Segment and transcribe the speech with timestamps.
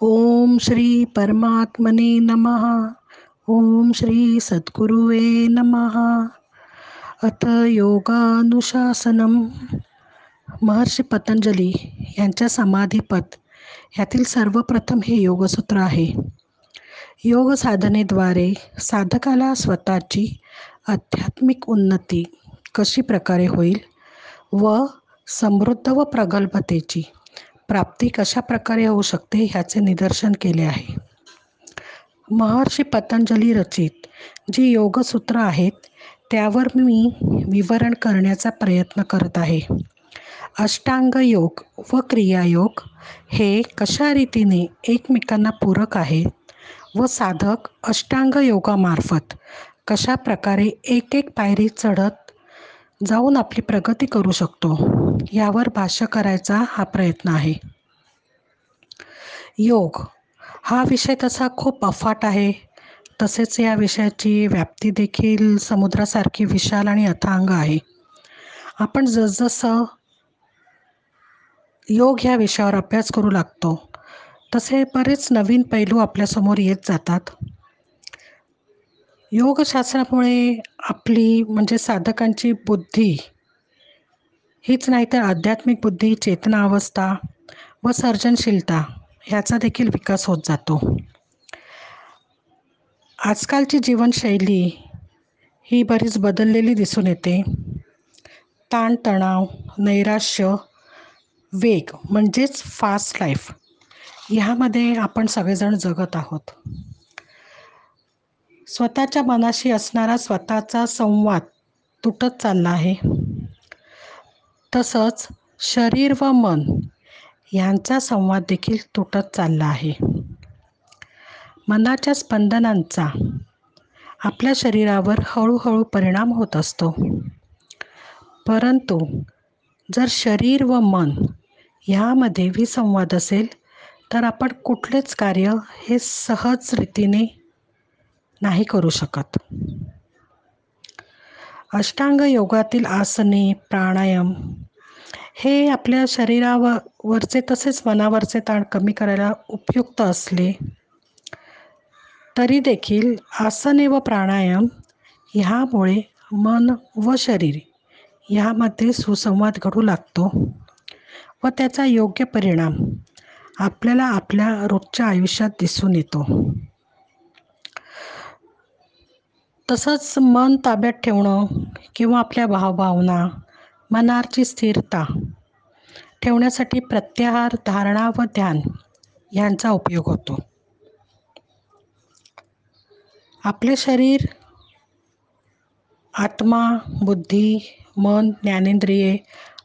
[0.00, 2.88] ओम श्री परमात्मने नमः.
[3.48, 6.26] ओम श्री सद्गुरुवे नमः.
[7.22, 9.46] अथ योगानुशासनम.
[10.62, 11.72] महर्षी पतंजली
[12.18, 13.22] यांच्या समाधीपद.
[13.98, 16.12] यातील सर्वप्रथम हे योगसूत्र आहे.
[17.24, 20.40] योग साधनेद्वारे साधकाला स्वतःची
[20.88, 22.24] आध्यात्मिक उन्नती
[22.74, 23.78] कशी प्रकारे होईल
[24.52, 24.86] व
[25.26, 27.02] समृद्ध व प्रगल्भतेची
[27.68, 30.94] प्राप्ती कशा प्रकारे होऊ शकते ह्याचे निदर्शन केले आहे.
[32.32, 34.06] महर्षी पतंजली रचित
[34.52, 35.86] जी योगसूत्र आहेत
[36.30, 37.02] त्यावर मी
[37.48, 39.60] विवरण करण्याचा प्रयत्न करत आहे.
[40.58, 42.80] अष्टांग योग व क्रियायोग
[43.32, 46.52] हे कशा रीतीने एकमेकांना पूरक आहेत
[46.98, 49.34] व साधक अष्टांग योगामार्फत
[49.88, 52.32] कशा प्रकारे एक एक पायरी चढत
[53.06, 54.74] जाऊन आपली प्रगती करू शकतो?
[55.32, 57.54] यावर भाष्य करायचा हा प्रयत्न आहे.
[59.58, 60.06] योग
[60.64, 62.52] हा विषय तसा खूप अफाट आहे.
[63.22, 67.78] तसेच या विषयाची व्याप्ती देखील समुद्रासारखी विशाल आणि अथांग आहे.
[68.80, 69.84] आपण जसजसं
[71.88, 73.74] योग ह्या विषयावर अभ्यास करू लागतो
[74.54, 77.30] तसे बरेच नवीन पैलू आपल्यासमोर येत जातात.
[79.32, 83.16] योगशास्त्रामुळे आपली म्हणजे साधकांची बुद्धी
[84.68, 87.14] हीच नाही तर आध्यात्मिक बुद्धी चेतना अवस्था
[87.84, 88.84] व सर्जनशीलता
[89.22, 90.96] ह्याचा देखील विकास होत जातो.
[93.24, 94.78] आजकालची जीवनशैली
[95.62, 97.42] ही बरीच बदललेली दिसून येते.
[98.72, 99.46] ताणतणाव
[99.78, 100.54] नैराश्य
[101.52, 103.52] वेग म्हणजेच फास्ट लाईफ
[104.30, 106.50] ह्यामध्ये आपण सगळेजण जगत आहोत.
[108.66, 111.40] स्वतःच्या मनाशी असणारा स्वतःचा संवाद
[112.04, 112.94] तुटत चालला आहे.
[114.74, 115.28] तसंच
[115.60, 116.62] शरीर व मन
[117.52, 119.92] यांचा संवाद देखील तुटत चालला आहे.
[121.68, 123.06] मनाच्या स्पंदनांचा
[124.24, 126.90] आपल्या शरीरावर हळूहळू परिणाम होत असतो.
[128.46, 129.22] परंतु
[129.94, 131.10] जर शरीर व मन
[131.82, 133.46] ह्यामध्ये विसंवाद असेल
[134.12, 135.54] तर आपण कुठलेच कार्य
[135.88, 137.38] हे सहज रीतीने
[138.42, 139.38] नाही करू शकत.
[141.74, 144.32] अष्टांग योगातील आसने प्राणायाम
[145.34, 146.72] हे आपल्या शरीरावर
[147.04, 150.52] वरचे तसेच मनावरचे ताण कमी करायला उपयुक्त असले
[152.38, 154.66] तरी देखील आसने व प्राणायाम
[155.34, 155.96] ह्यामुळे
[156.32, 157.58] मन व शरीर
[158.30, 160.30] ह्यामध्ये सुसंवाद घडू लागतो
[161.44, 162.76] व त्याचा योग्य परिणाम
[163.58, 166.50] आपल्याला आपल्या रोजच्या आयुष्यात दिसून येतो.
[169.70, 171.46] तसंच मन ताब्यात ठेवणं
[171.96, 173.28] किंवा आपल्या भावभावना
[173.90, 175.04] मनाची स्थिरता
[176.22, 178.60] ठेवण्यासाठी प्रत्याहार धारणा व ध्यान
[179.32, 180.38] यांचा उपयोग होतो.
[183.44, 184.20] आपले शरीर
[186.14, 189.18] आत्मा बुद्धी मन ज्ञानेंद्रिये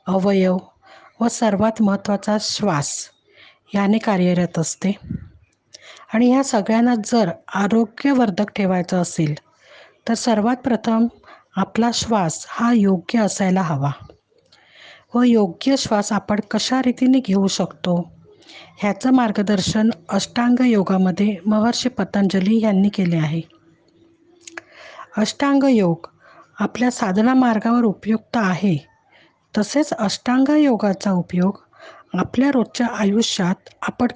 [0.07, 0.57] अवयव
[1.19, 3.09] व सर्वात महत्त्वाचा श्वास
[3.73, 4.91] याने कार्यरत असते.
[6.13, 9.35] आणि ह्या सगळ्यांना जर आरोग्यवर्धक ठेवायचं असेल
[10.09, 11.07] तर सर्वात प्रथम
[11.55, 13.91] आपला श्वास हा योग्य असायला हवा
[15.13, 18.11] व योग्य श्वास आपण कशा रीतीने घेऊ शकतो?
[18.77, 23.41] ह्याचं मार्गदर्शन अष्टांग योगामध्ये महर्षी पतंजली यांनी केले आहे.
[25.17, 26.07] अष्टांग योग
[26.59, 28.77] आपल्या साधना मार्गावर उपयुक्त आहे.
[29.57, 31.57] तसेच अष्टांग योगाचा उपयोग
[32.13, 34.07] आपल्या रोजच्या आयुष्यात आपण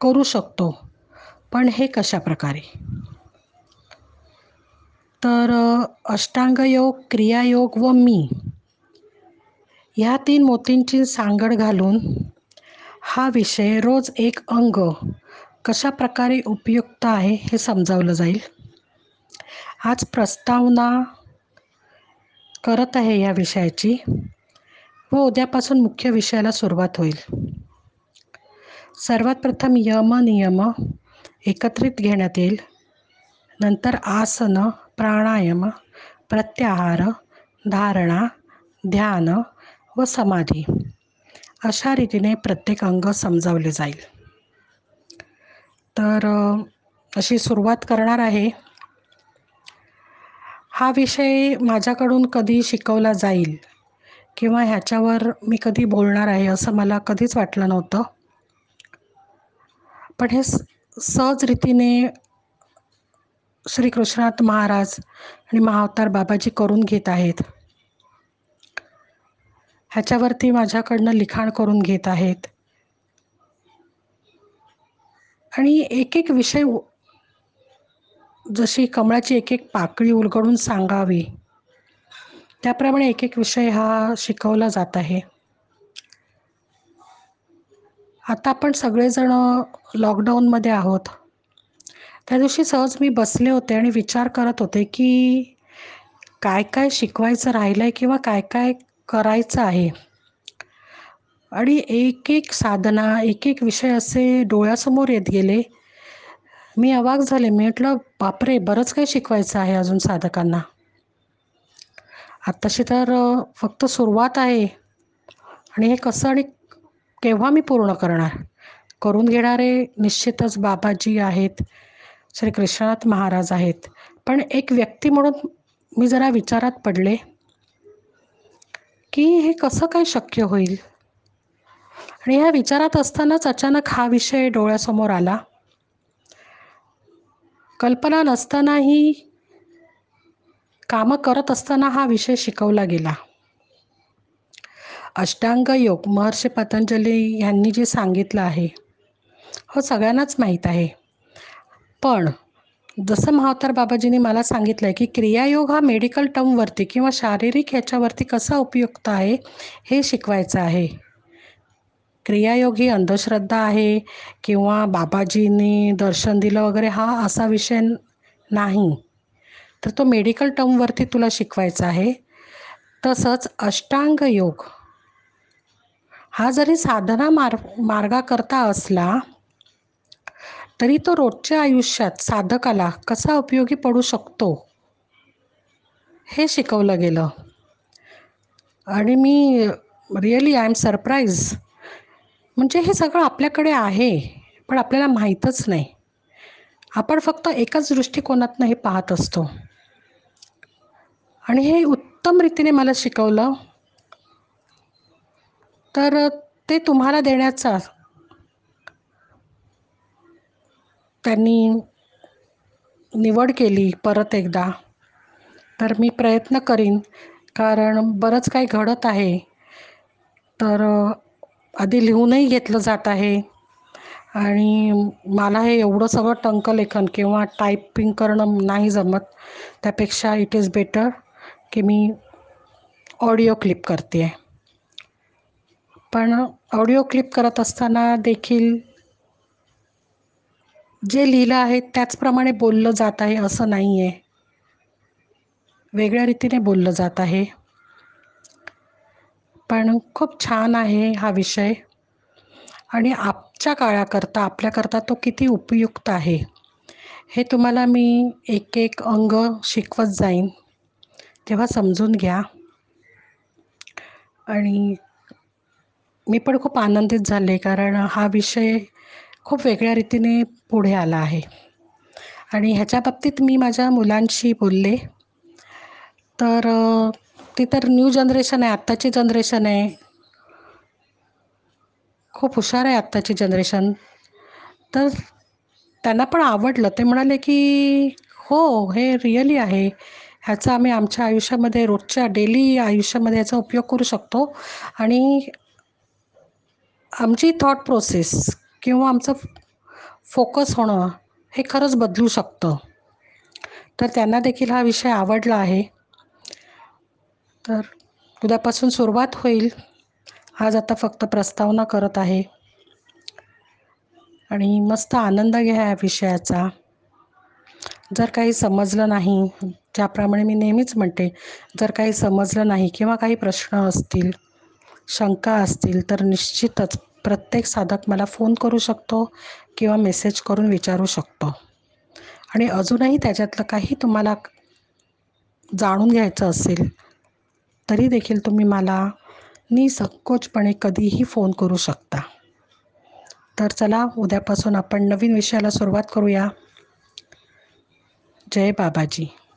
[0.00, 0.90] करू शकतो.
[1.52, 2.72] पण हे कशा प्रकारे
[5.22, 5.50] तर
[6.04, 8.28] अष्टांगयोग क्रियायोग व मी
[9.96, 11.98] ह्या तीन मोतींची सांगड घालून
[13.02, 14.78] हा विषय रोज एक अंग
[15.64, 18.38] कशा प्रकारे उपयुक्त आहे हे समजावलं जाईल.
[19.84, 21.02] आज प्रस्तावना
[22.64, 23.96] करत आहे या विषयाची
[25.12, 27.16] व उद्यापासून मुख्य विषयाला सुरुवात होईल.
[29.06, 30.70] सर्वात प्रथम यम नियम
[31.46, 32.56] एकत्रित घेण्यात येईल.
[33.60, 35.68] नंतर आसनं प्राणायाम
[36.30, 37.02] प्रत्याहार
[37.70, 38.26] धारणा
[38.88, 39.28] ध्यान
[39.96, 40.64] व समाधी
[41.64, 44.00] अशा रीतीने प्रत्येक अंग समजावले जाईल.
[45.96, 46.26] तर
[47.12, 48.48] अशी सुरुवात करणार आहे.
[50.70, 53.56] हा विषय माझ्याकडून कधी शिकवला जाईल
[54.36, 58.02] किंवा ह्याच्यावर मी कधी बोलणार आहे असं मला कधीच वाटलं नव्हतं.
[60.18, 62.06] पण हे सहज रीतीने
[63.68, 67.42] श्रीकृष्णात महाराज आणि महावतार बाबाजी करून घेत आहेत.
[69.90, 72.46] ह्याच्यावरती माझ्याकडनं लिखाण करून घेत आहेत.
[75.52, 76.62] आणि एक एक विषय
[78.54, 81.24] जशी कमळाची एक एक पाकळी उलगडून सांगावी
[82.62, 85.20] त्याप्रमाणे एक एक विषय हा शिकवला जात आहे.
[88.24, 89.32] आता आपण सगळेजण
[89.94, 91.08] लॉकडाऊनमध्ये आहोत.
[92.28, 95.42] त्या दिवशी सहज मी बसले होते आणि विचार करत होते की
[96.42, 98.72] काय काय शिकवायचं राहिलं आहे किंवा काय काय
[99.08, 99.88] करायचं आहे.
[101.52, 105.62] आणि एक एक साधना एक एक विषय असे डोळ्यासमोर येत गेले.
[106.76, 107.50] मी अवाक झाले.
[107.50, 110.60] मी म्हटलं बापरे बरंच काही शिकवायचं आहे अजून साधकांना.
[112.48, 113.12] आत्ताशी तर
[113.56, 114.66] फक्त सुरुवात आहे.
[115.78, 116.42] आणि हे कसं आणि
[117.22, 118.36] केव्हा मी पूर्ण करणार?
[119.02, 121.62] करून घेणारे निश्चितच बाबाजी आहेत.
[122.34, 123.88] श्री कृष्णनाथ महाराज आहेत.
[124.26, 125.48] पण एक व्यक्ती म्हणून
[125.92, 127.16] मी जरा विचारात पडले
[129.12, 130.76] की हे कसं काय शक्य होईल?
[132.20, 135.36] आणि ह्या विचारात असतानाच अचानक हा विषय डोळ्यासमोर आला.
[137.80, 139.12] कल्पना नसतानाही
[140.88, 143.14] कामं करत असताना हा विषय शिकवला गेला.
[145.16, 148.68] अष्टांग योग महर्षी पतंजली यांनी जे सांगितलं आहे
[149.68, 150.88] हो सगळ्यांनाच माहीत आहे.
[152.02, 152.30] पण
[153.08, 158.56] जसं महावतार बाबाजींनी मला सांगितलं आहे की क्रियायोग हा मेडिकल टर्मवरती किंवा शारीरिक ह्याच्यावरती कसा
[158.56, 159.36] उपयुक्त आहे
[159.90, 160.86] हे शिकवायचं आहे.
[162.26, 163.98] क्रियायोग ही अंधश्रद्धा आहे
[164.44, 167.80] किंवा बाबाजींनी दर्शन दिलं वगैरे हा असा विषय
[168.50, 168.94] नाही.
[169.84, 172.12] तर तो मेडिकल टर्मवरती तुला शिकवायचा आहे.
[173.06, 174.64] तसंच अष्टांग योग.
[176.32, 179.18] हा जरी साधना मार मार्गाकरता असला
[180.80, 184.68] तरी तो रोजच्या आयुष्यात साधकाला कसा उपयोगी पडू शकतो?
[186.28, 187.28] हे शिकवलं गेलं.
[188.86, 189.66] आणि मी
[190.10, 191.56] रिअली आय एम सरप्राईज.
[192.56, 195.84] म्हणजे हे सगळं आपल्याकडे आहे पण आपल्याला माहीतच नाही.
[196.96, 199.50] आपण फक्त एकाच दृष्टिकोनातनं हे पाहत असतो.
[201.44, 203.52] आणि हे उत्तम रीतीने मला शिकवलं.
[205.94, 206.28] तर
[206.68, 207.78] ते तुम्हाला देण्याचा
[211.28, 211.68] त्यांनी
[213.12, 214.70] निवड केली परत एकदा.
[215.78, 216.98] तर मी प्रयत्न करीन
[217.56, 219.38] कारण बरंच काही घडत आहे.
[220.60, 220.82] तर
[221.80, 223.40] आधी लिहूनही घेतलं जात आहे.
[224.34, 224.92] आणि
[225.26, 229.20] मला हे एवढं सगळं टंकलेखन किंवा टायपिंग करणं नाही जमत.
[229.82, 231.08] त्यापेक्षा इट इज बेटर
[231.72, 232.10] की मी
[233.20, 234.46] ऑडिओ क्लिप करते आहे
[236.12, 236.32] पण
[236.72, 238.78] ऑडिओ क्लिप करत असताना देखील
[241.02, 244.20] जे लिहिलं आहे त्याचप्रमाणे बोललं जात आहे असं नाही आहे
[245.92, 247.44] वेगळ्या रीतीने बोललं जात आहे.
[249.70, 251.72] पण खूप छान आहे हा विषय.
[252.94, 256.36] आणि आजच्या काळाकरता आपल्याकरता तो किती उपयुक्त आहे
[257.30, 258.06] हे तुम्हाला मी
[258.48, 259.32] एक एक अंग
[259.64, 260.48] शिकवत जाईन.
[261.46, 262.40] तेव्हा समजून घ्या.
[264.46, 264.94] आणि
[266.26, 268.76] मी पण खूप आनंदित झाले कारण हा विषय
[269.48, 271.40] खूप वेगळ्या रीतीने पुढे आला आहे.
[272.52, 274.96] आणि ह्याच्या बाबतीत मी माझ्या मुलांशी बोलले.
[276.40, 276.68] तर
[277.58, 279.88] ती तर न्यू जनरेशन आहे आत्ताची जनरेशन आहे.
[282.34, 283.92] खूप हुशार आहे आत्ताची जनरेशन.
[284.94, 285.08] तर
[286.04, 286.88] त्यांना पण आवडलं.
[286.88, 288.08] ते म्हणाले की
[288.50, 289.86] हो हे रिअली आहे.
[290.42, 294.56] ह्याचा आम्ही आमच्या आयुष्यामध्ये रोजच्या डेली आयुष्यामध्ये याचा उपयोग करू शकतो.
[294.98, 295.48] आणि
[297.12, 299.32] आमची थॉट प्रोसेस किंवा आमचं
[300.24, 301.08] फोकस होणं
[301.52, 302.76] हे खरंच बदलू शकतं.
[304.00, 305.82] तर त्यांना देखील हा विषय आवडला आहे.
[307.68, 307.80] तर
[308.44, 309.68] उद्यापासून सुरुवात होईल.
[310.60, 312.42] आज आता फक्त प्रस्तावना करत आहे.
[314.50, 316.68] आणि मस्त आनंद घ्या या विषयाचा.
[318.16, 321.34] जर काही समजलं नाही ज्याप्रमाणे मी नेहमीच म्हणते
[321.80, 324.30] जर काही समजलं नाही किंवा काही प्रश्न असतील
[325.08, 329.32] शंका असतील तर निश्चितच प्रत्येक साधक मला फोन करू शकतो
[329.78, 331.52] किंवा मेसेज करून विचारू शकतो.
[332.54, 334.34] आणि अजूनही त्याच्यातलं काही तुम्हाला
[335.78, 336.88] जाणून घ्यायचं असेल
[337.90, 339.10] तरी देखील तुम्ही मला
[339.70, 342.20] निसंकोचपणे कधीही फोन करू शकता.
[343.60, 346.48] तर चला उद्यापासून आपण नवीन विषयाला सुरुवात करूया.
[348.52, 349.37] जय बाबाजी.